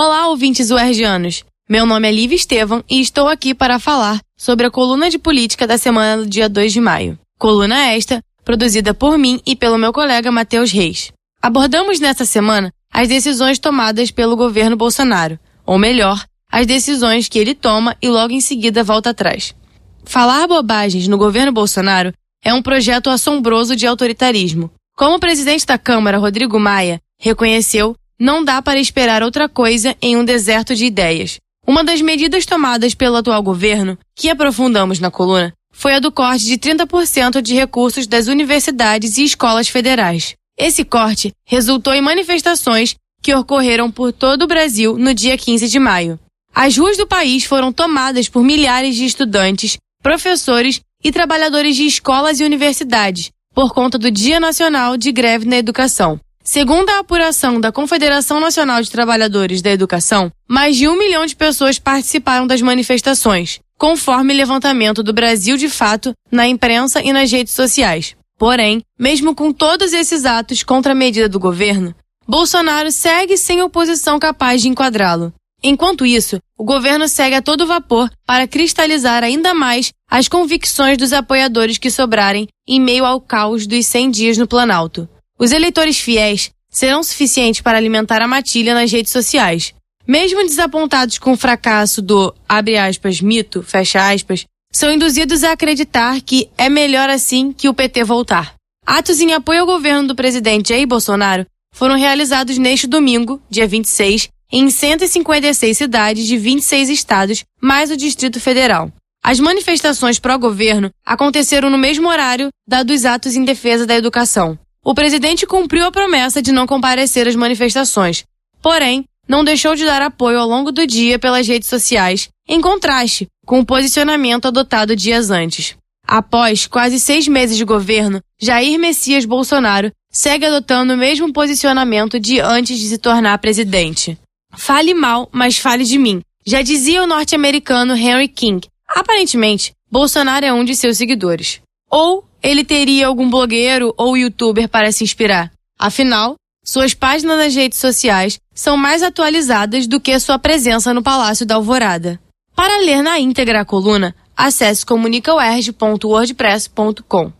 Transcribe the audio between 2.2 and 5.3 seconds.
Estevam e estou aqui para falar sobre a coluna de